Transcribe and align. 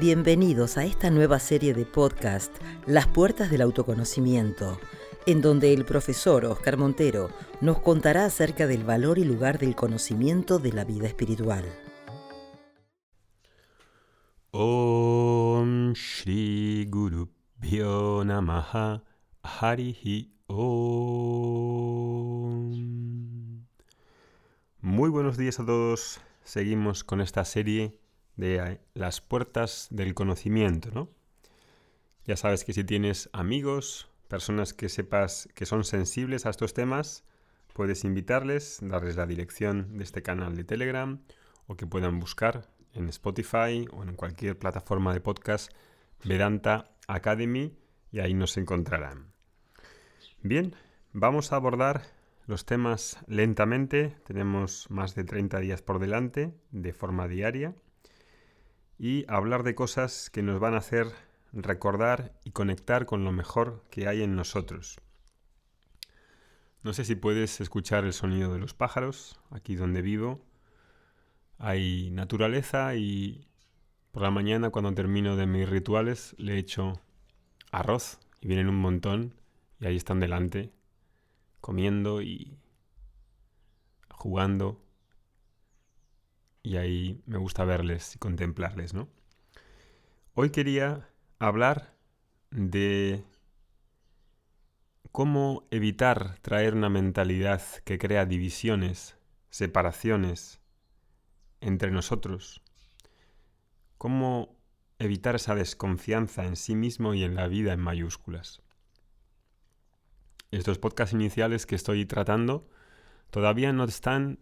Bienvenidos 0.00 0.78
a 0.78 0.84
esta 0.86 1.10
nueva 1.10 1.38
serie 1.38 1.74
de 1.74 1.84
podcast, 1.84 2.56
Las 2.86 3.06
Puertas 3.06 3.50
del 3.50 3.60
Autoconocimiento, 3.60 4.80
en 5.26 5.42
donde 5.42 5.74
el 5.74 5.84
profesor 5.84 6.46
Oscar 6.46 6.78
Montero 6.78 7.28
nos 7.60 7.80
contará 7.80 8.24
acerca 8.24 8.66
del 8.66 8.82
valor 8.82 9.18
y 9.18 9.24
lugar 9.24 9.58
del 9.58 9.76
conocimiento 9.76 10.58
de 10.58 10.72
la 10.72 10.84
vida 10.84 11.06
espiritual. 11.06 11.66
Om 14.52 15.92
Shri 15.92 16.86
Guru 16.88 17.28
Namaha 18.24 19.04
Harihi 19.42 20.32
Om. 20.46 21.10
Muy 24.80 25.10
buenos 25.10 25.36
días 25.36 25.60
a 25.60 25.66
todos. 25.66 26.22
Seguimos 26.42 27.04
con 27.04 27.20
esta 27.20 27.44
serie 27.44 28.00
de 28.40 28.80
las 28.94 29.20
puertas 29.20 29.88
del 29.90 30.14
conocimiento, 30.14 30.90
¿no? 30.92 31.10
Ya 32.24 32.36
sabes 32.36 32.64
que 32.64 32.72
si 32.72 32.84
tienes 32.84 33.28
amigos, 33.32 34.08
personas 34.28 34.72
que 34.72 34.88
sepas 34.88 35.48
que 35.54 35.66
son 35.66 35.84
sensibles 35.84 36.46
a 36.46 36.50
estos 36.50 36.72
temas, 36.72 37.24
puedes 37.74 38.04
invitarles, 38.04 38.78
darles 38.82 39.16
la 39.16 39.26
dirección 39.26 39.98
de 39.98 40.04
este 40.04 40.22
canal 40.22 40.56
de 40.56 40.64
Telegram 40.64 41.20
o 41.66 41.76
que 41.76 41.86
puedan 41.86 42.18
buscar 42.18 42.70
en 42.94 43.08
Spotify 43.08 43.86
o 43.92 44.02
en 44.02 44.14
cualquier 44.16 44.58
plataforma 44.58 45.12
de 45.12 45.20
podcast 45.20 45.70
Vedanta 46.24 46.96
Academy 47.08 47.76
y 48.10 48.20
ahí 48.20 48.34
nos 48.34 48.56
encontrarán. 48.56 49.32
Bien, 50.42 50.74
vamos 51.12 51.52
a 51.52 51.56
abordar 51.56 52.02
los 52.46 52.64
temas 52.64 53.18
lentamente, 53.26 54.16
tenemos 54.24 54.90
más 54.90 55.14
de 55.14 55.24
30 55.24 55.60
días 55.60 55.82
por 55.82 55.98
delante 55.98 56.54
de 56.70 56.92
forma 56.92 57.28
diaria 57.28 57.74
y 59.00 59.24
hablar 59.28 59.62
de 59.62 59.74
cosas 59.74 60.28
que 60.28 60.42
nos 60.42 60.60
van 60.60 60.74
a 60.74 60.76
hacer 60.76 61.06
recordar 61.54 62.38
y 62.44 62.50
conectar 62.50 63.06
con 63.06 63.24
lo 63.24 63.32
mejor 63.32 63.82
que 63.90 64.06
hay 64.06 64.22
en 64.22 64.36
nosotros. 64.36 65.00
No 66.82 66.92
sé 66.92 67.06
si 67.06 67.14
puedes 67.14 67.62
escuchar 67.62 68.04
el 68.04 68.12
sonido 68.12 68.52
de 68.52 68.58
los 68.58 68.74
pájaros, 68.74 69.40
aquí 69.50 69.74
donde 69.74 70.02
vivo. 70.02 70.44
Hay 71.56 72.10
naturaleza 72.10 72.94
y 72.94 73.48
por 74.12 74.22
la 74.22 74.30
mañana 74.30 74.68
cuando 74.68 74.92
termino 74.92 75.34
de 75.34 75.46
mis 75.46 75.66
rituales 75.66 76.34
le 76.36 76.58
echo 76.58 77.00
arroz 77.72 78.18
y 78.42 78.48
vienen 78.48 78.68
un 78.68 78.82
montón 78.82 79.34
y 79.80 79.86
ahí 79.86 79.96
están 79.96 80.20
delante 80.20 80.74
comiendo 81.62 82.20
y 82.20 82.58
jugando 84.10 84.78
y 86.62 86.76
ahí 86.76 87.22
me 87.26 87.38
gusta 87.38 87.64
verles 87.64 88.14
y 88.16 88.18
contemplarles, 88.18 88.94
¿no? 88.94 89.08
Hoy 90.34 90.50
quería 90.50 91.08
hablar 91.38 91.94
de 92.50 93.24
cómo 95.12 95.66
evitar 95.70 96.38
traer 96.40 96.74
una 96.74 96.88
mentalidad 96.88 97.62
que 97.84 97.98
crea 97.98 98.26
divisiones, 98.26 99.16
separaciones 99.50 100.60
entre 101.60 101.90
nosotros. 101.90 102.62
Cómo 103.98 104.56
evitar 104.98 105.34
esa 105.34 105.54
desconfianza 105.54 106.44
en 106.44 106.56
sí 106.56 106.74
mismo 106.74 107.14
y 107.14 107.24
en 107.24 107.34
la 107.34 107.48
vida 107.48 107.72
en 107.72 107.80
mayúsculas. 107.80 108.62
Estos 110.50 110.78
podcasts 110.78 111.14
iniciales 111.14 111.66
que 111.66 111.74
estoy 111.74 112.06
tratando 112.06 112.68
todavía 113.30 113.72
no 113.72 113.84
están 113.84 114.40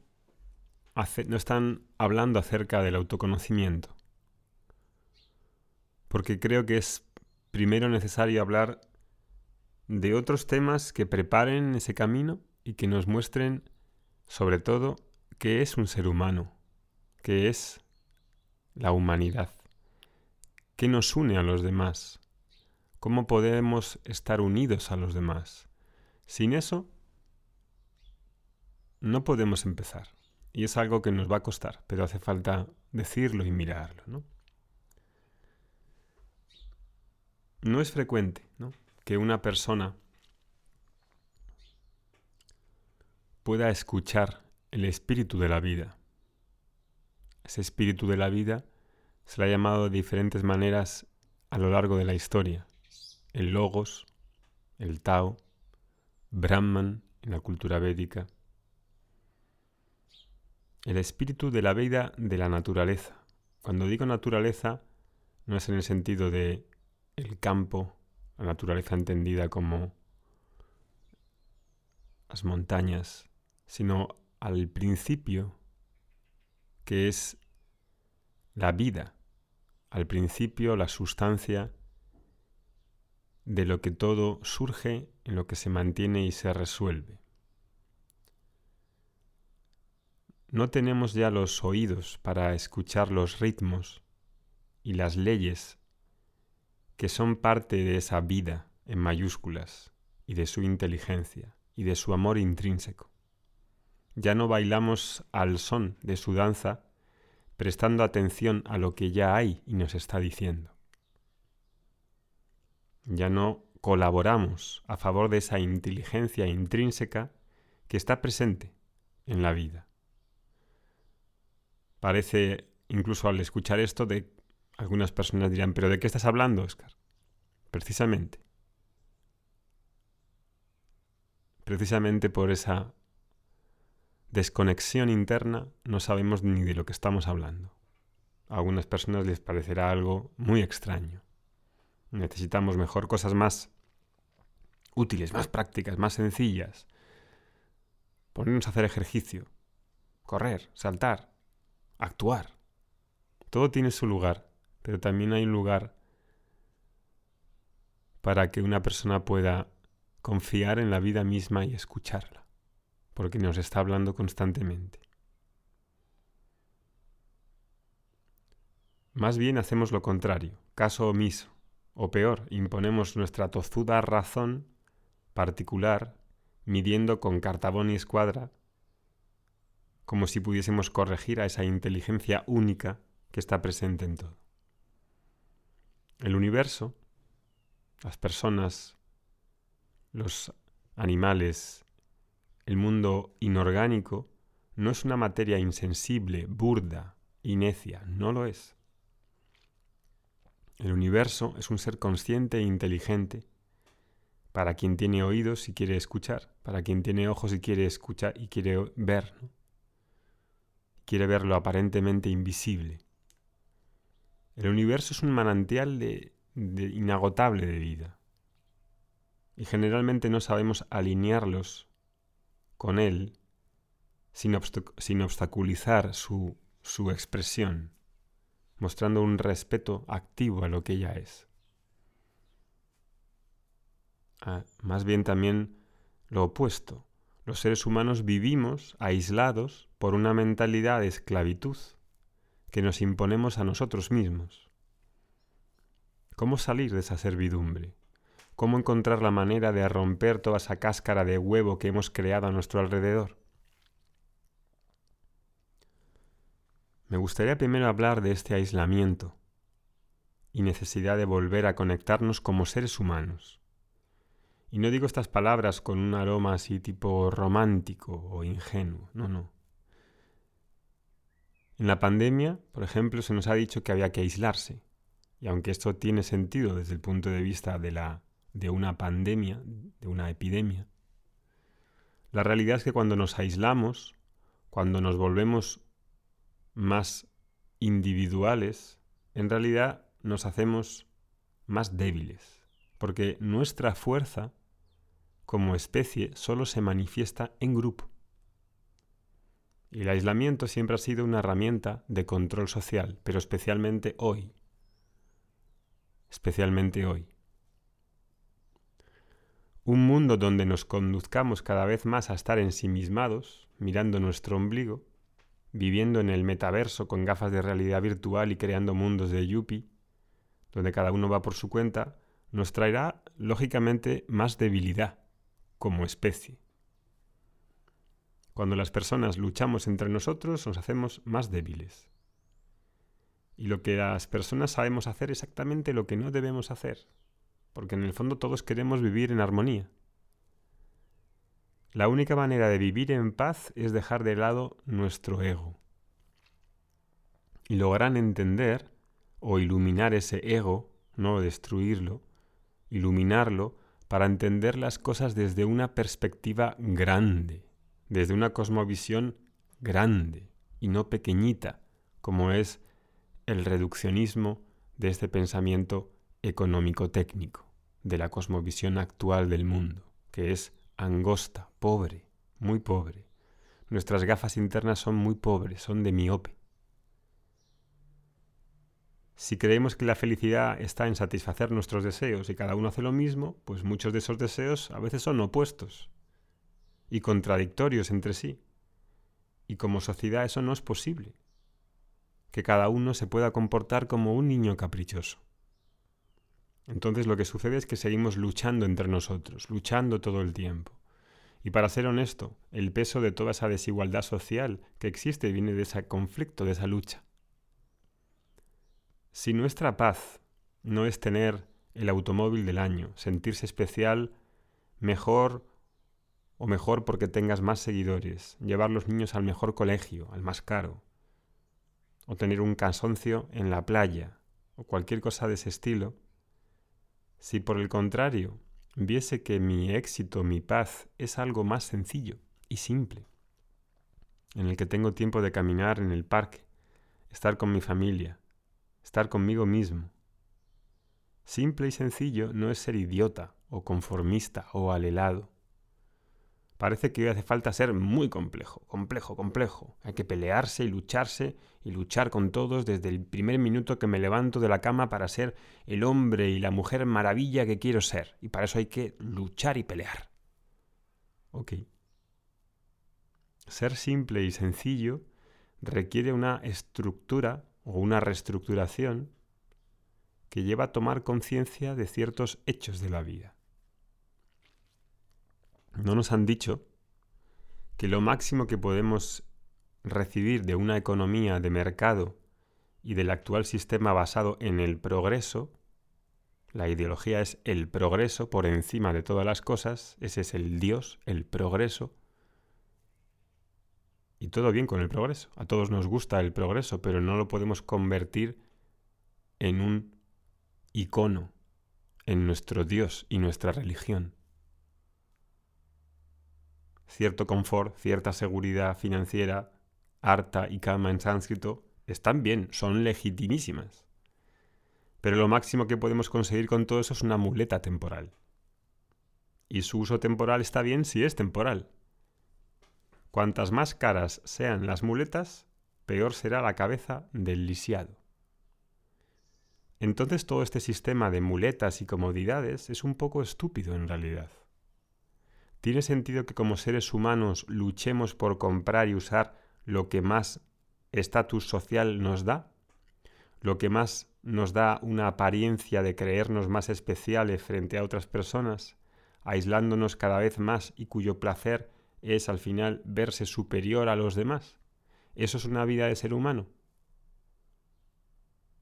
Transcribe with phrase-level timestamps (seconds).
[1.27, 3.95] no están hablando acerca del autoconocimiento.
[6.09, 7.05] Porque creo que es
[7.53, 8.81] primero necesario hablar
[9.87, 13.71] de otros temas que preparen ese camino y que nos muestren,
[14.27, 14.97] sobre todo,
[15.39, 16.53] qué es un ser humano,
[17.23, 17.81] qué es
[18.75, 19.55] la humanidad,
[20.77, 22.21] qué nos une a los demás,
[22.99, 25.69] cómo podemos estar unidos a los demás.
[26.27, 26.91] Sin eso,
[29.01, 30.18] no podemos empezar.
[30.59, 34.25] Y es algo que nos va a costar, pero hace falta decirlo y mirarlo, ¿no?
[37.63, 38.45] No es frecuente
[39.05, 39.95] que una persona
[43.45, 44.43] pueda escuchar
[44.73, 45.97] el espíritu de la vida.
[47.45, 48.65] Ese espíritu de la vida
[49.27, 51.07] se le ha llamado de diferentes maneras
[51.51, 52.67] a lo largo de la historia.
[53.33, 54.07] El logos,
[54.79, 55.37] el Tao,
[56.33, 58.27] Brahman en la cultura védica,
[60.85, 63.25] el espíritu de la vida de la naturaleza.
[63.63, 64.83] Cuando digo naturaleza,
[65.47, 66.67] no es en el sentido de
[67.17, 67.97] el campo,
[68.37, 69.95] la naturaleza entendida como
[72.29, 73.29] las montañas,
[73.67, 74.09] sino
[74.41, 75.59] al principio,
[76.85, 77.39] que es
[78.55, 79.15] la vida,
[79.91, 81.73] al principio la sustancia
[83.45, 87.19] de lo que todo surge, en lo que se mantiene y se resuelve.
[90.51, 94.03] No tenemos ya los oídos para escuchar los ritmos
[94.83, 95.79] y las leyes
[96.97, 99.93] que son parte de esa vida en mayúsculas
[100.27, 103.11] y de su inteligencia y de su amor intrínseco.
[104.15, 106.85] Ya no bailamos al son de su danza
[107.57, 110.75] prestando atención a lo que ya hay y nos está diciendo.
[113.05, 117.33] Ya no colaboramos a favor de esa inteligencia intrínseca
[117.87, 118.75] que está presente
[119.27, 119.88] en la vida.
[122.01, 124.31] Parece, incluso al escuchar esto, de
[124.77, 126.97] algunas personas dirán, pero ¿de qué estás hablando, Oscar?
[127.71, 128.41] Precisamente.
[131.65, 132.95] Precisamente por esa
[134.31, 137.75] desconexión interna no sabemos ni de lo que estamos hablando.
[138.49, 141.23] A algunas personas les parecerá algo muy extraño.
[142.11, 143.71] Necesitamos mejor cosas más
[144.95, 146.87] útiles, más prácticas, más sencillas.
[148.33, 149.51] Ponernos a hacer ejercicio,
[150.23, 151.31] correr, saltar,
[151.99, 152.55] actuar.
[153.51, 154.49] Todo tiene su lugar,
[154.83, 155.95] pero también hay un lugar
[158.21, 159.69] para que una persona pueda
[160.23, 162.47] confiar en la vida misma y escucharla,
[163.15, 165.01] porque nos está hablando constantemente.
[169.15, 171.49] Más bien hacemos lo contrario, caso omiso,
[171.95, 174.67] o peor, imponemos nuestra tozuda razón
[175.35, 176.17] particular,
[176.65, 178.53] midiendo con cartabón y escuadra
[180.09, 182.99] como si pudiésemos corregir a esa inteligencia única
[183.31, 184.39] que está presente en todo.
[186.19, 186.97] El universo,
[188.03, 188.97] las personas,
[190.13, 190.55] los
[190.97, 191.85] animales,
[192.65, 194.31] el mundo inorgánico,
[194.77, 198.77] no es una materia insensible, burda y necia, no lo es.
[200.79, 203.47] El universo es un ser consciente e inteligente
[204.53, 208.49] para quien tiene oídos y quiere escuchar, para quien tiene ojos y quiere escuchar y
[208.49, 209.35] quiere ver,
[211.09, 212.99] quiere ver lo aparentemente invisible.
[214.57, 218.19] El universo es un manantial de, inagotable de vida
[219.57, 221.89] y generalmente no sabemos alinearlos
[222.77, 223.39] con él
[224.33, 226.59] sin, obstaculizar su,
[227.11, 227.91] expresión,
[228.77, 231.49] mostrando un respeto activo a lo que ella es.
[234.43, 235.79] Ah, más bien también
[236.29, 237.08] lo opuesto.
[237.49, 241.79] Los seres humanos vivimos aislados por una mentalidad de esclavitud
[242.71, 244.69] que nos imponemos a nosotros mismos.
[246.37, 247.97] ¿Cómo salir de esa servidumbre?
[248.55, 252.53] ¿Cómo encontrar la manera de romper toda esa cáscara de huevo que hemos creado a
[252.53, 253.39] nuestro alrededor?
[257.07, 259.39] Me gustaría primero hablar de este aislamiento
[260.53, 263.58] y necesidad de volver a conectarnos como seres humanos.
[264.71, 269.53] Y no digo estas palabras con un aroma así tipo romántico o ingenuo, no, no.
[271.79, 274.83] En la pandemia, por ejemplo, se nos ha dicho que había que aislarse.
[275.41, 278.23] Y aunque esto tiene sentido desde el punto de vista de, la,
[278.53, 280.89] de una pandemia, de una epidemia,
[282.33, 284.17] la realidad es que cuando nos aislamos,
[284.71, 285.81] cuando nos volvemos
[286.75, 287.29] más
[287.79, 288.99] individuales,
[289.35, 291.07] en realidad nos hacemos
[291.67, 292.58] más débiles,
[292.99, 294.53] porque nuestra fuerza
[295.47, 298.11] como especie solo se manifiesta en grupo.
[299.91, 304.53] Y el aislamiento siempre ha sido una herramienta de control social, pero especialmente hoy.
[306.31, 307.27] Especialmente hoy.
[309.85, 315.07] Un mundo donde nos conduzcamos cada vez más a estar ensimismados, mirando nuestro ombligo,
[315.73, 319.89] viviendo en el metaverso con gafas de realidad virtual y creando mundos de Yuppie,
[320.73, 322.19] donde cada uno va por su cuenta,
[322.51, 325.19] nos traerá, lógicamente, más debilidad
[325.79, 326.59] como especie.
[328.55, 332.09] Cuando las personas luchamos entre nosotros nos hacemos más débiles.
[333.57, 337.09] Y lo que las personas sabemos hacer exactamente lo que no debemos hacer,
[337.73, 339.91] porque en el fondo todos queremos vivir en armonía.
[341.93, 345.79] La única manera de vivir en paz es dejar de lado nuestro ego.
[347.69, 348.91] Y logran entender
[349.41, 352.23] o iluminar ese ego, no destruirlo,
[352.91, 353.77] iluminarlo
[354.09, 357.67] para entender las cosas desde una perspectiva grande,
[358.09, 359.37] desde una cosmovisión
[359.81, 360.51] grande
[360.81, 361.81] y no pequeñita,
[362.21, 362.81] como es
[363.47, 364.63] el reduccionismo
[364.97, 366.11] de este pensamiento
[366.43, 367.67] económico-técnico,
[368.03, 372.27] de la cosmovisión actual del mundo, que es angosta, pobre,
[372.59, 373.27] muy pobre.
[373.89, 376.58] Nuestras gafas internas son muy pobres, son de miope.
[379.41, 383.13] Si creemos que la felicidad está en satisfacer nuestros deseos y cada uno hace lo
[383.13, 386.11] mismo, pues muchos de esos deseos a veces son opuestos
[387.09, 388.59] y contradictorios entre sí.
[389.69, 391.37] Y como sociedad eso no es posible.
[392.51, 395.39] Que cada uno se pueda comportar como un niño caprichoso.
[396.89, 400.99] Entonces lo que sucede es que seguimos luchando entre nosotros, luchando todo el tiempo.
[401.63, 405.83] Y para ser honesto, el peso de toda esa desigualdad social que existe viene de
[405.83, 407.23] ese conflicto, de esa lucha.
[409.33, 410.41] Si nuestra paz
[410.83, 414.33] no es tener el automóvil del año, sentirse especial,
[415.01, 415.65] mejor
[416.57, 421.03] o mejor porque tengas más seguidores, llevar los niños al mejor colegio, al más caro,
[422.27, 424.39] o tener un cansancio en la playa,
[424.75, 426.15] o cualquier cosa de ese estilo,
[427.39, 428.59] si por el contrario
[428.97, 433.27] viese que mi éxito, mi paz es algo más sencillo y simple,
[434.55, 436.67] en el que tengo tiempo de caminar en el parque,
[437.31, 438.41] estar con mi familia,
[439.09, 440.11] estar conmigo mismo.
[441.43, 445.51] Simple y sencillo no es ser idiota o conformista o alelado.
[446.77, 449.97] Parece que hace falta ser muy complejo, complejo, complejo.
[450.03, 454.19] Hay que pelearse y lucharse y luchar con todos desde el primer minuto que me
[454.19, 458.37] levanto de la cama para ser el hombre y la mujer maravilla que quiero ser.
[458.43, 460.29] Y para eso hay que luchar y pelear.
[461.51, 461.73] Ok.
[463.69, 465.23] Ser simple y sencillo
[465.81, 469.31] requiere una estructura o una reestructuración
[470.51, 473.55] que lleva a tomar conciencia de ciertos hechos de la vida.
[475.95, 476.85] No nos han dicho
[477.97, 479.43] que lo máximo que podemos
[480.05, 482.39] recibir de una economía de mercado
[483.03, 485.73] y del actual sistema basado en el progreso
[486.75, 491.19] La ideología es el progreso por encima de todas las cosas, ese es el Dios,
[491.25, 492.13] el progreso.
[494.39, 495.51] Y todo bien con el progreso.
[495.57, 498.59] A todos nos gusta el progreso, pero no lo podemos convertir
[499.59, 500.19] en un
[500.93, 501.53] icono,
[502.27, 504.35] en nuestro Dios y nuestra religión.
[507.09, 509.73] Cierto confort, cierta seguridad financiera,
[510.21, 514.05] harta y calma en sánscrito, están bien, son legitimísimas.
[515.21, 518.35] Pero lo máximo que podemos conseguir con todo eso es una muleta temporal.
[519.69, 521.89] Y su uso temporal está bien si es temporal.
[523.39, 525.69] Cuantas más caras sean las muletas,
[526.07, 528.19] peor será la cabeza del lisiado.
[530.01, 534.51] Entonces todo este sistema de muletas y comodidades es un poco estúpido en realidad.
[535.81, 540.61] ¿Tiene sentido que como seres humanos luchemos por comprar y usar lo que más
[541.13, 542.73] estatus social nos da?
[543.61, 548.97] ¿Lo que más nos da una apariencia de creernos más especiales frente a otras personas,
[549.43, 554.77] aislándonos cada vez más y cuyo placer es al final verse superior a los demás?
[555.35, 556.67] ¿Eso es una vida de ser humano?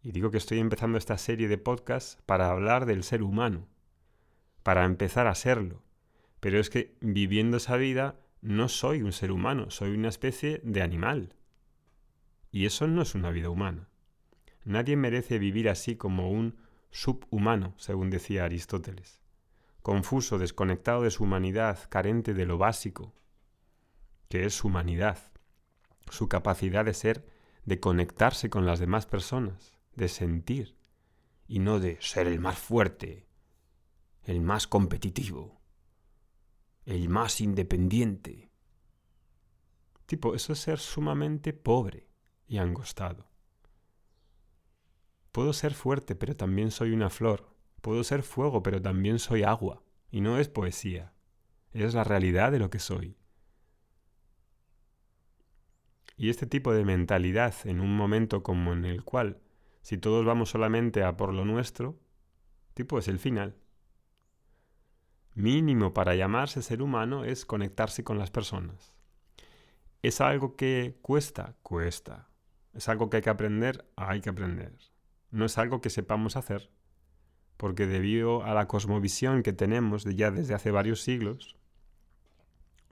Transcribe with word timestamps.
Y 0.03 0.13
digo 0.13 0.31
que 0.31 0.39
estoy 0.39 0.61
empezando 0.61 0.99
esta 0.99 1.19
serie 1.19 1.49
de 1.49 1.59
podcasts 1.59 2.23
para 2.27 2.51
hablar 2.51 2.87
del 2.87 3.03
ser 3.03 3.23
humano, 3.23 3.67
para 4.63 4.85
empezar 4.85 5.27
a 5.27 5.35
serlo. 5.35 5.83
Pero 6.41 6.61
es 6.61 6.71
que 6.71 6.97
viviendo 7.01 7.57
esa 7.57 7.77
vida 7.77 8.21
no 8.41 8.69
soy 8.69 9.03
un 9.03 9.13
ser 9.13 9.33
humano, 9.33 9.71
soy 9.71 9.91
una 9.91 10.09
especie 10.09 10.61
de 10.63 10.83
animal. 10.83 11.35
Y 12.53 12.67
eso 12.67 12.87
no 12.87 13.03
es 13.03 13.15
una 13.15 13.31
vida 13.31 13.51
humana. 13.51 13.89
Nadie 14.65 14.97
merece 14.97 15.39
vivir 15.39 15.69
así 15.69 15.97
como 15.97 16.31
un 16.31 16.57
subhumano, 16.91 17.75
según 17.77 18.11
decía 18.11 18.45
Aristóteles. 18.45 19.21
Confuso, 19.83 20.39
desconectado 20.39 21.03
de 21.03 21.11
su 21.11 21.25
humanidad, 21.25 21.79
carente 21.89 22.33
de 22.35 22.47
lo 22.47 22.59
básico, 22.59 23.13
que 24.29 24.45
es 24.45 24.55
su 24.55 24.69
humanidad, 24.69 25.19
su 26.11 26.29
capacidad 26.29 26.85
de 26.85 26.95
ser, 26.95 27.29
de 27.65 27.81
conectarse 27.81 28.51
con 28.51 28.67
las 28.67 28.79
demás 28.79 29.07
personas, 29.07 29.79
de 29.95 30.09
sentir, 30.09 30.77
y 31.49 31.59
no 31.59 31.79
de 31.79 31.99
ser 32.01 32.27
el 32.27 32.41
más 32.41 32.59
fuerte, 32.59 33.27
el 34.25 34.41
más 34.41 34.67
competitivo, 34.67 35.61
el 36.85 37.09
más 37.09 37.41
independiente. 37.41 38.51
Tipo, 40.07 40.35
eso 40.35 40.53
es 40.53 40.61
ser 40.61 40.79
sumamente 40.79 41.53
pobre 41.53 42.09
y 42.47 42.59
angostado. 42.59 43.29
Puedo 45.33 45.53
ser 45.53 45.75
fuerte, 45.75 46.15
pero 46.15 46.35
también 46.37 46.71
soy 46.71 46.93
una 46.93 47.11
flor. 47.11 47.55
Puedo 47.83 48.03
ser 48.05 48.23
fuego, 48.23 48.63
pero 48.63 48.81
también 48.81 49.19
soy 49.19 49.43
agua. 49.43 49.83
Y 50.11 50.21
no 50.21 50.39
es 50.39 50.49
poesía. 50.49 51.13
Es 51.73 51.93
la 51.93 52.05
realidad 52.05 52.53
de 52.53 52.59
lo 52.59 52.71
que 52.71 52.79
soy. 52.79 53.19
Y 56.17 56.31
este 56.31 56.47
tipo 56.47 56.73
de 56.73 56.85
mentalidad 56.85 57.55
en 57.65 57.81
un 57.81 57.97
momento 57.97 58.43
como 58.43 58.73
en 58.73 58.85
el 58.85 59.05
cual, 59.05 59.39
si 59.83 59.99
todos 59.99 60.25
vamos 60.25 60.51
solamente 60.51 61.03
a 61.03 61.17
por 61.17 61.35
lo 61.35 61.45
nuestro, 61.45 61.99
tipo 62.75 62.99
es 62.99 63.09
el 63.09 63.19
final. 63.19 63.55
Mínimo 65.35 65.93
para 65.93 66.15
llamarse 66.15 66.63
ser 66.63 66.81
humano 66.81 67.25
es 67.25 67.45
conectarse 67.45 68.03
con 68.03 68.19
las 68.19 68.31
personas. 68.31 68.95
¿Es 70.03 70.21
algo 70.21 70.57
que 70.57 70.99
cuesta? 71.03 71.57
Cuesta. 71.63 72.29
¿Es 72.73 72.89
algo 72.89 73.11
que 73.11 73.19
hay 73.19 73.23
que 73.23 73.31
aprender? 73.31 73.85
Hay 73.97 74.21
que 74.21 74.31
aprender 74.31 74.73
no 75.31 75.45
es 75.45 75.59
algo 75.59 75.81
que 75.81 75.91
sepamos 75.91 76.37
hacer, 76.37 76.71
porque 77.57 77.87
debido 77.87 78.43
a 78.45 78.55
la 78.55 78.69
cosmovisión 78.69 79.43
que 79.43 79.53
tenemos 79.53 80.05
ya 80.05 80.31
desde 80.31 80.55
hace 80.55 80.71
varios 80.71 81.03
siglos, 81.03 81.57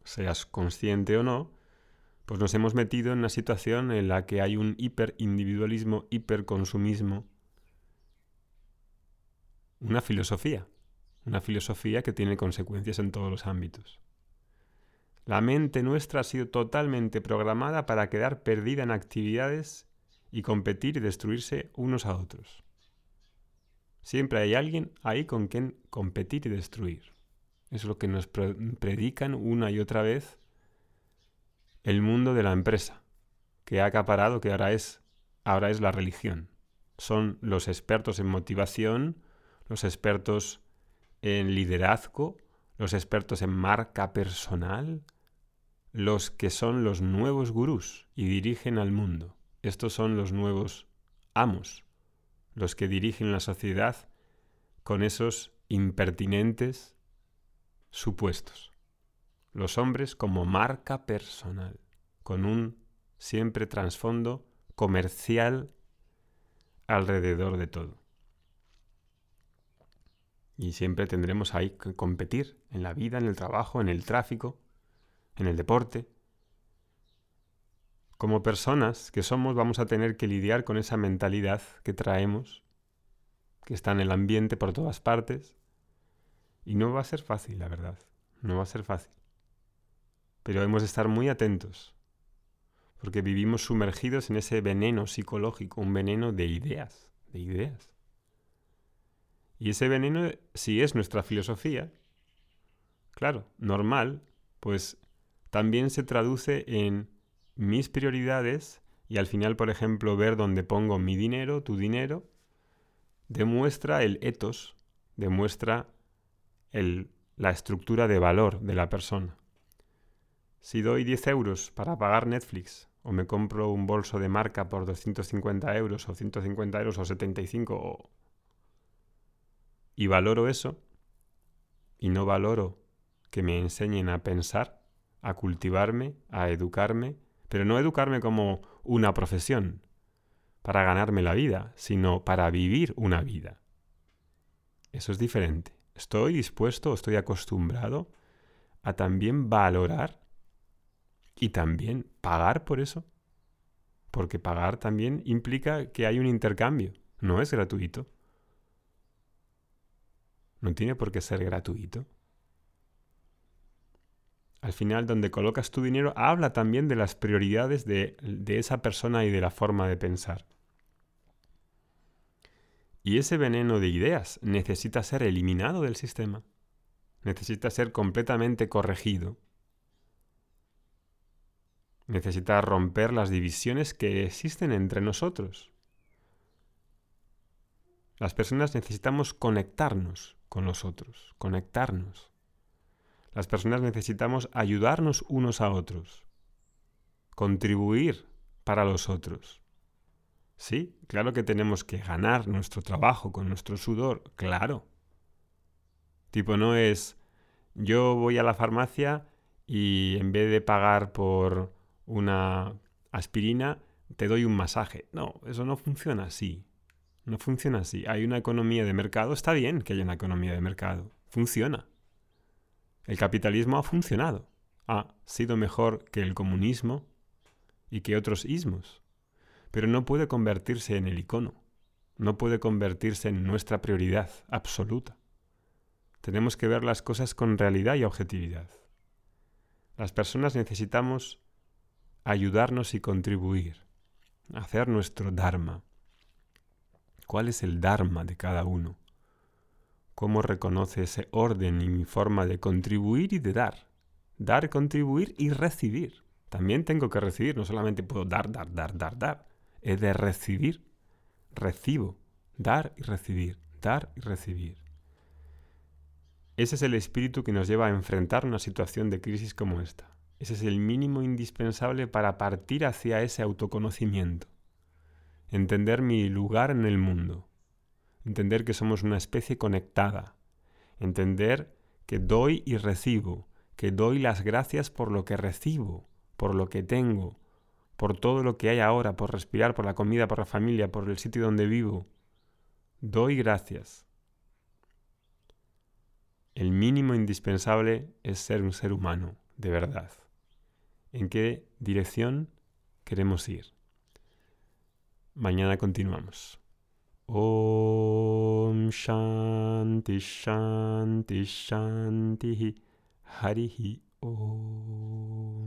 seas 0.04 0.47
consciente 0.47 1.16
o 1.16 1.23
no, 1.23 1.50
pues 2.26 2.40
nos 2.40 2.54
hemos 2.54 2.75
metido 2.75 3.12
en 3.12 3.19
una 3.19 3.28
situación 3.28 3.93
en 3.93 4.09
la 4.09 4.26
que 4.26 4.40
hay 4.40 4.57
un 4.57 4.75
hiperindividualismo, 4.78 6.07
hiperconsumismo, 6.11 7.26
una 9.81 10.00
filosofía, 10.00 10.66
una 11.26 11.40
filosofía 11.40 12.02
que 12.02 12.12
tiene 12.12 12.37
consecuencias 12.37 12.99
en 12.99 13.11
todos 13.11 13.31
los 13.31 13.47
ámbitos. 13.47 14.00
La 15.26 15.40
mente 15.40 15.83
nuestra 15.83 16.21
ha 16.21 16.25
sido 16.25 16.49
totalmente 16.49 17.21
programada 17.21 17.87
para 17.87 18.09
quedar 18.09 18.43
perdida 18.43 18.83
en 18.83 18.90
actividades 18.90 19.87
y 20.31 20.43
competir 20.43 20.97
y 20.97 21.00
destruirse 21.00 21.71
unos 21.75 22.07
a 22.07 22.16
otros. 22.16 22.64
Siempre 24.02 24.40
hay 24.40 24.54
alguien 24.54 24.93
ahí 25.02 25.25
con 25.25 25.49
quien 25.49 25.78
competir 25.88 26.47
y 26.47 26.50
destruir. 26.50 27.14
Es 27.71 27.85
lo 27.85 27.97
que 27.97 28.09
nos 28.09 28.26
predican 28.26 29.35
una 29.35 29.71
y 29.71 29.78
otra 29.78 30.02
vez 30.02 30.38
el 31.85 32.00
mundo 32.00 32.35
de 32.35 32.43
la 32.43 32.53
empresa, 32.53 33.03
que 33.64 33.81
ha 33.81 33.87
acaparado, 33.87 34.41
que 34.41 34.50
ahora 34.50 34.73
es, 34.73 35.03
ahora 35.45 35.71
es 35.71 35.81
la 35.81 35.93
religión. 35.93 36.49
Son 36.99 37.38
los 37.43 37.69
expertos 37.69 38.19
en 38.19 38.26
motivación, 38.26 39.23
los 39.69 39.85
expertos 39.85 40.62
en 41.21 41.55
liderazgo, 41.55 42.37
los 42.79 42.95
expertos 42.95 43.43
en 43.43 43.50
marca 43.50 44.12
personal, 44.12 45.05
los 45.93 46.31
que 46.31 46.50
son 46.50 46.85
los 46.85 47.03
nuevos 47.03 47.53
gurús 47.53 48.09
y 48.14 48.26
dirigen 48.26 48.79
al 48.79 48.91
mundo. 48.91 49.37
Estos 49.62 49.93
son 49.93 50.17
los 50.17 50.33
nuevos 50.33 50.87
amos, 51.35 51.85
los 52.55 52.75
que 52.75 52.88
dirigen 52.88 53.31
la 53.31 53.41
sociedad 53.41 54.09
con 54.83 55.03
esos 55.03 55.53
impertinentes 55.69 56.97
supuestos. 57.91 58.74
Los 59.55 59.79
hombres 59.79 60.15
como 60.17 60.45
marca 60.45 61.07
personal, 61.07 61.81
con 62.23 62.45
un 62.45 62.85
siempre 63.17 63.67
trasfondo 63.67 64.47
comercial 64.75 65.71
alrededor 66.87 67.57
de 67.57 67.67
todo. 67.67 67.99
Y 70.57 70.73
siempre 70.73 71.07
tendremos 71.07 71.55
ahí 71.55 71.71
que 71.71 71.95
competir 71.95 72.61
en 72.71 72.83
la 72.83 72.95
vida, 72.95 73.19
en 73.19 73.27
el 73.27 73.37
trabajo, 73.37 73.81
en 73.81 73.89
el 73.89 74.05
tráfico, 74.05 74.59
en 75.37 75.47
el 75.47 75.57
deporte, 75.57 76.09
como 78.19 78.43
personas 78.43 79.11
que 79.11 79.23
somos 79.23 79.55
vamos 79.55 79.79
a 79.79 79.87
tener 79.87 80.17
que 80.17 80.27
lidiar 80.27 80.65
con 80.65 80.79
esa 80.79 80.97
mentalidad 80.97 81.63
que 81.83 81.93
traemos, 81.93 82.65
que 83.65 83.75
está 83.75 83.93
en 83.93 84.01
el 84.01 84.11
ambiente 84.11 84.57
por 84.57 84.73
todas 84.73 85.01
partes, 85.01 85.57
y 86.65 86.75
no 86.75 86.93
va 86.93 87.01
a 87.01 87.05
ser 87.05 87.23
fácil, 87.23 87.59
la 87.59 87.69
verdad, 87.69 87.99
no 88.43 88.57
va 88.57 88.63
a 88.63 88.67
ser 88.67 88.83
fácil. 88.85 89.13
Pero 90.45 90.63
hemos 90.63 90.83
de 90.83 90.87
estar 90.87 91.09
muy 91.09 91.29
atentos, 91.29 91.97
porque 92.99 93.23
vivimos 93.23 93.65
sumergidos 93.65 94.31
en 94.31 94.37
ese 94.37 94.61
veneno 94.61 95.09
psicológico, 95.09 95.81
un 95.81 95.93
veneno 95.93 96.33
de 96.33 96.47
ideas, 96.47 97.11
de 97.33 97.41
ideas. 97.41 97.91
Y 99.59 99.71
ese 99.71 99.89
veneno, 99.89 100.31
si 100.55 100.83
es 100.83 100.95
nuestra 100.95 101.23
filosofía, 101.23 101.93
claro, 103.11 103.49
normal, 103.59 104.23
pues 104.61 104.99
también 105.51 105.91
se 105.91 106.03
traduce 106.03 106.65
en 106.69 107.09
mis 107.57 107.89
prioridades 107.89 108.83
y 109.09 109.19
al 109.19 109.27
final, 109.27 109.57
por 109.57 109.71
ejemplo, 109.71 110.17
ver 110.17 110.37
dónde 110.37 110.63
pongo 110.63 110.99
mi 110.99 111.17
dinero, 111.17 111.63
tu 111.63 111.77
dinero, 111.77 112.29
demuestra 113.29 114.03
el 114.03 114.19
ethos, 114.23 114.77
demuestra 115.17 115.89
el, 116.71 117.11
la 117.37 117.51
estructura 117.51 118.09
de 118.09 118.19
valor 118.19 118.61
de 118.61 118.75
la 118.75 118.89
persona. 118.89 119.37
Si 120.64 120.80
doy 120.80 121.04
10 121.04 121.26
euros 121.26 121.71
para 121.73 121.99
pagar 121.99 122.26
Netflix 122.26 122.88
o 123.02 123.12
me 123.12 123.26
compro 123.26 123.68
un 123.68 123.87
bolso 123.87 124.18
de 124.18 124.30
marca 124.30 124.71
por 124.71 124.87
250 124.87 125.76
euros 125.76 126.09
o 126.09 126.14
150 126.14 126.80
euros 126.80 126.97
o 126.97 127.04
75 127.04 128.09
y 129.94 130.06
valoro 130.06 130.49
eso 130.49 130.80
y 131.99 132.09
no 132.09 132.25
valoro 132.25 132.78
que 133.28 133.42
me 133.42 133.61
enseñen 133.61 134.09
a 134.09 134.23
pensar, 134.23 134.80
a 135.21 135.35
cultivarme, 135.35 136.16
a 136.30 136.49
educarme, 136.49 137.18
pero 137.50 137.66
no 137.66 137.78
educarme 137.78 138.21
como 138.21 138.62
una 138.85 139.12
profesión 139.12 139.83
para 140.62 140.83
ganarme 140.83 141.21
la 141.21 141.35
vida, 141.35 141.75
sino 141.76 142.25
para 142.25 142.49
vivir 142.49 142.94
una 142.97 143.21
vida. 143.21 143.61
Eso 144.92 145.12
es 145.12 145.18
diferente. 145.18 145.76
Estoy 145.94 146.33
dispuesto, 146.33 146.94
estoy 146.94 147.16
acostumbrado 147.16 148.09
a 148.83 148.94
también 148.94 149.50
valorar 149.50 150.24
y 151.45 151.51
también 151.51 152.07
pagar 152.23 152.65
por 152.65 152.81
eso. 152.81 153.05
Porque 154.11 154.39
pagar 154.39 154.79
también 154.79 155.21
implica 155.27 155.93
que 155.93 156.07
hay 156.07 156.19
un 156.19 156.27
intercambio. 156.27 156.95
No 157.21 157.43
es 157.43 157.53
gratuito. 157.53 158.07
No 160.63 160.75
tiene 160.75 160.95
por 160.95 161.13
qué 161.13 161.21
ser 161.21 161.45
gratuito. 161.45 162.07
Al 164.63 164.73
final, 164.73 165.07
donde 165.07 165.31
colocas 165.31 165.71
tu 165.71 165.83
dinero, 165.83 166.15
habla 166.17 166.55
también 166.55 166.89
de 166.89 166.97
las 166.97 167.15
prioridades 167.15 167.85
de, 167.85 168.17
de 168.23 168.59
esa 168.59 168.81
persona 168.81 169.27
y 169.27 169.31
de 169.31 169.43
la 169.43 169.51
forma 169.51 169.87
de 169.87 169.99
pensar. 169.99 170.47
Y 173.03 173.19
ese 173.19 173.37
veneno 173.37 173.81
de 173.81 173.89
ideas 173.89 174.39
necesita 174.41 175.03
ser 175.03 175.23
eliminado 175.23 175.83
del 175.83 175.97
sistema. 175.97 176.43
Necesita 177.23 177.69
ser 177.69 177.93
completamente 177.93 178.71
corregido. 178.71 179.37
Necesita 182.07 182.61
romper 182.61 183.13
las 183.13 183.31
divisiones 183.31 183.95
que 183.95 184.25
existen 184.25 184.73
entre 184.73 185.01
nosotros. 185.01 185.71
Las 188.19 188.35
personas 188.35 188.75
necesitamos 188.75 189.35
conectarnos 189.35 190.37
con 190.49 190.65
los 190.65 190.85
otros, 190.85 191.35
conectarnos. 191.39 192.31
Las 193.33 193.47
personas 193.47 193.81
necesitamos 193.81 194.49
ayudarnos 194.53 195.25
unos 195.29 195.61
a 195.61 195.71
otros, 195.71 196.25
contribuir 197.35 198.29
para 198.63 198.85
los 198.85 199.09
otros. 199.09 199.63
Sí, 200.57 200.97
claro 201.09 201.33
que 201.33 201.43
tenemos 201.43 201.83
que 201.83 201.99
ganar 201.99 202.47
nuestro 202.47 202.83
trabajo 202.83 203.33
con 203.33 203.49
nuestro 203.49 203.77
sudor, 203.77 204.23
claro. 204.37 204.87
Tipo, 206.31 206.57
no 206.57 206.77
es 206.77 207.17
yo 207.75 208.15
voy 208.15 208.39
a 208.39 208.45
la 208.45 208.55
farmacia 208.55 209.27
y 209.67 210.17
en 210.21 210.31
vez 210.31 210.51
de 210.51 210.61
pagar 210.61 211.13
por 211.13 211.75
una 212.07 212.75
aspirina, 213.11 213.79
te 214.17 214.29
doy 214.29 214.45
un 214.45 214.57
masaje. 214.57 215.09
No, 215.13 215.41
eso 215.47 215.65
no 215.65 215.77
funciona 215.77 216.25
así. 216.25 216.65
No 217.25 217.39
funciona 217.39 217.79
así. 217.79 218.05
Hay 218.07 218.25
una 218.25 218.37
economía 218.37 218.85
de 218.85 218.93
mercado. 218.93 219.33
Está 219.33 219.53
bien 219.53 219.83
que 219.83 219.95
haya 219.95 220.03
una 220.03 220.15
economía 220.15 220.53
de 220.53 220.61
mercado. 220.61 221.11
Funciona. 221.29 221.87
El 223.05 223.19
capitalismo 223.19 223.79
ha 223.79 223.83
funcionado. 223.83 224.49
Ha 224.87 225.15
sido 225.25 225.57
mejor 225.57 226.05
que 226.11 226.21
el 226.21 226.35
comunismo 226.35 227.07
y 227.91 228.03
que 228.03 228.17
otros 228.17 228.45
ismos. 228.45 229.03
Pero 229.71 229.87
no 229.87 230.05
puede 230.05 230.29
convertirse 230.29 230.97
en 230.97 231.07
el 231.07 231.19
icono. 231.19 231.55
No 232.17 232.39
puede 232.39 232.61
convertirse 232.61 233.29
en 233.29 233.45
nuestra 233.45 233.81
prioridad 233.81 234.31
absoluta. 234.49 235.17
Tenemos 236.21 236.57
que 236.57 236.69
ver 236.69 236.85
las 236.85 237.03
cosas 237.03 237.35
con 237.35 237.59
realidad 237.59 237.97
y 237.97 238.05
objetividad. 238.05 238.71
Las 239.97 240.13
personas 240.13 240.55
necesitamos 240.55 241.41
ayudarnos 242.25 242.95
y 242.95 243.00
contribuir, 243.00 243.83
hacer 244.52 244.88
nuestro 244.88 245.31
Dharma, 245.31 245.83
¿Cuál 247.26 247.49
es 247.49 247.62
el 247.62 247.81
Dharma 247.81 248.25
de 248.25 248.37
cada 248.37 248.64
uno? 248.64 248.97
¿Cómo 250.14 250.43
reconoce 250.43 251.02
ese 251.02 251.28
orden 251.31 251.81
y 251.81 251.88
mi 251.88 252.04
forma 252.04 252.47
de 252.47 252.61
contribuir 252.61 253.33
y 253.33 253.38
de 253.38 253.52
dar? 253.52 253.88
Dar, 254.37 254.69
contribuir 254.69 255.35
y 255.38 255.50
recibir. 255.50 256.23
También 256.49 256.85
tengo 256.85 257.09
que 257.11 257.21
recibir, 257.21 257.57
no 257.57 257.64
solamente 257.64 258.02
puedo 258.02 258.25
dar, 258.25 258.52
dar, 258.52 258.73
dar, 258.73 258.97
dar, 258.97 259.19
dar. 259.19 259.47
He 259.83 259.96
de 259.96 260.12
recibir. 260.12 260.85
Recibo. 261.55 262.16
Dar 262.57 262.92
y 262.96 263.03
recibir. 263.03 263.59
Dar 263.81 264.12
y 264.14 264.20
recibir. 264.20 264.79
Ese 266.57 266.77
es 266.77 266.83
el 266.83 266.94
espíritu 266.94 267.42
que 267.42 267.53
nos 267.53 267.66
lleva 267.66 267.87
a 267.87 267.90
enfrentar 267.90 268.46
una 268.46 268.59
situación 268.59 269.11
de 269.11 269.20
crisis 269.20 269.55
como 269.55 269.81
esta. 269.81 270.13
Ese 270.44 270.52
es 270.52 270.62
el 270.62 270.78
mínimo 270.78 271.22
indispensable 271.22 272.07
para 272.07 272.37
partir 272.37 272.85
hacia 272.85 273.22
ese 273.22 273.40
autoconocimiento 273.40 274.46
entender 275.50 276.02
mi 276.02 276.28
lugar 276.28 276.70
en 276.72 276.85
el 276.85 276.98
mundo, 276.98 277.48
entender 278.24 278.64
que 278.64 278.74
somos 278.74 279.04
una 279.04 279.16
especie 279.16 279.57
conectada, 279.57 280.35
entender 280.98 281.72
que 282.07 282.18
doy 282.18 282.62
y 282.66 282.76
recibo, 282.76 283.46
que 283.76 283.92
doy 283.92 284.18
las 284.18 284.42
gracias 284.42 284.90
por 284.90 285.12
lo 285.12 285.24
que 285.24 285.37
recibo, 285.37 286.09
por 286.37 286.57
lo 286.57 286.68
que 286.68 286.83
tengo, 286.83 287.38
por 287.96 288.18
todo 288.18 288.42
lo 288.42 288.59
que 288.59 288.68
hay 288.68 288.80
ahora, 288.80 289.14
por 289.14 289.33
respirar, 289.33 289.74
por 289.74 289.85
la 289.85 289.94
comida, 289.94 290.26
por 290.26 290.40
la 290.40 290.44
familia, 290.44 290.90
por 290.90 291.09
el 291.09 291.18
sitio 291.18 291.44
donde 291.44 291.66
vivo. 291.66 292.09
Doy 293.00 293.37
gracias. 293.37 294.07
El 296.57 296.72
mínimo 296.72 297.14
indispensable 297.14 298.12
es 298.24 298.40
ser 298.40 298.61
un 298.61 298.72
ser 298.72 298.92
humano, 298.92 299.37
de 299.57 299.70
verdad. 299.70 300.11
¿En 301.14 301.29
qué 301.29 301.64
dirección 301.79 302.50
queremos 303.05 303.48
ir? 303.48 303.66
Mañana 305.35 305.77
continuamos. 305.77 306.59
Om 307.27 308.88
Shanti 308.90 310.18
Shanti 310.18 311.44
Shanti 311.44 312.74
Om. 314.18 315.63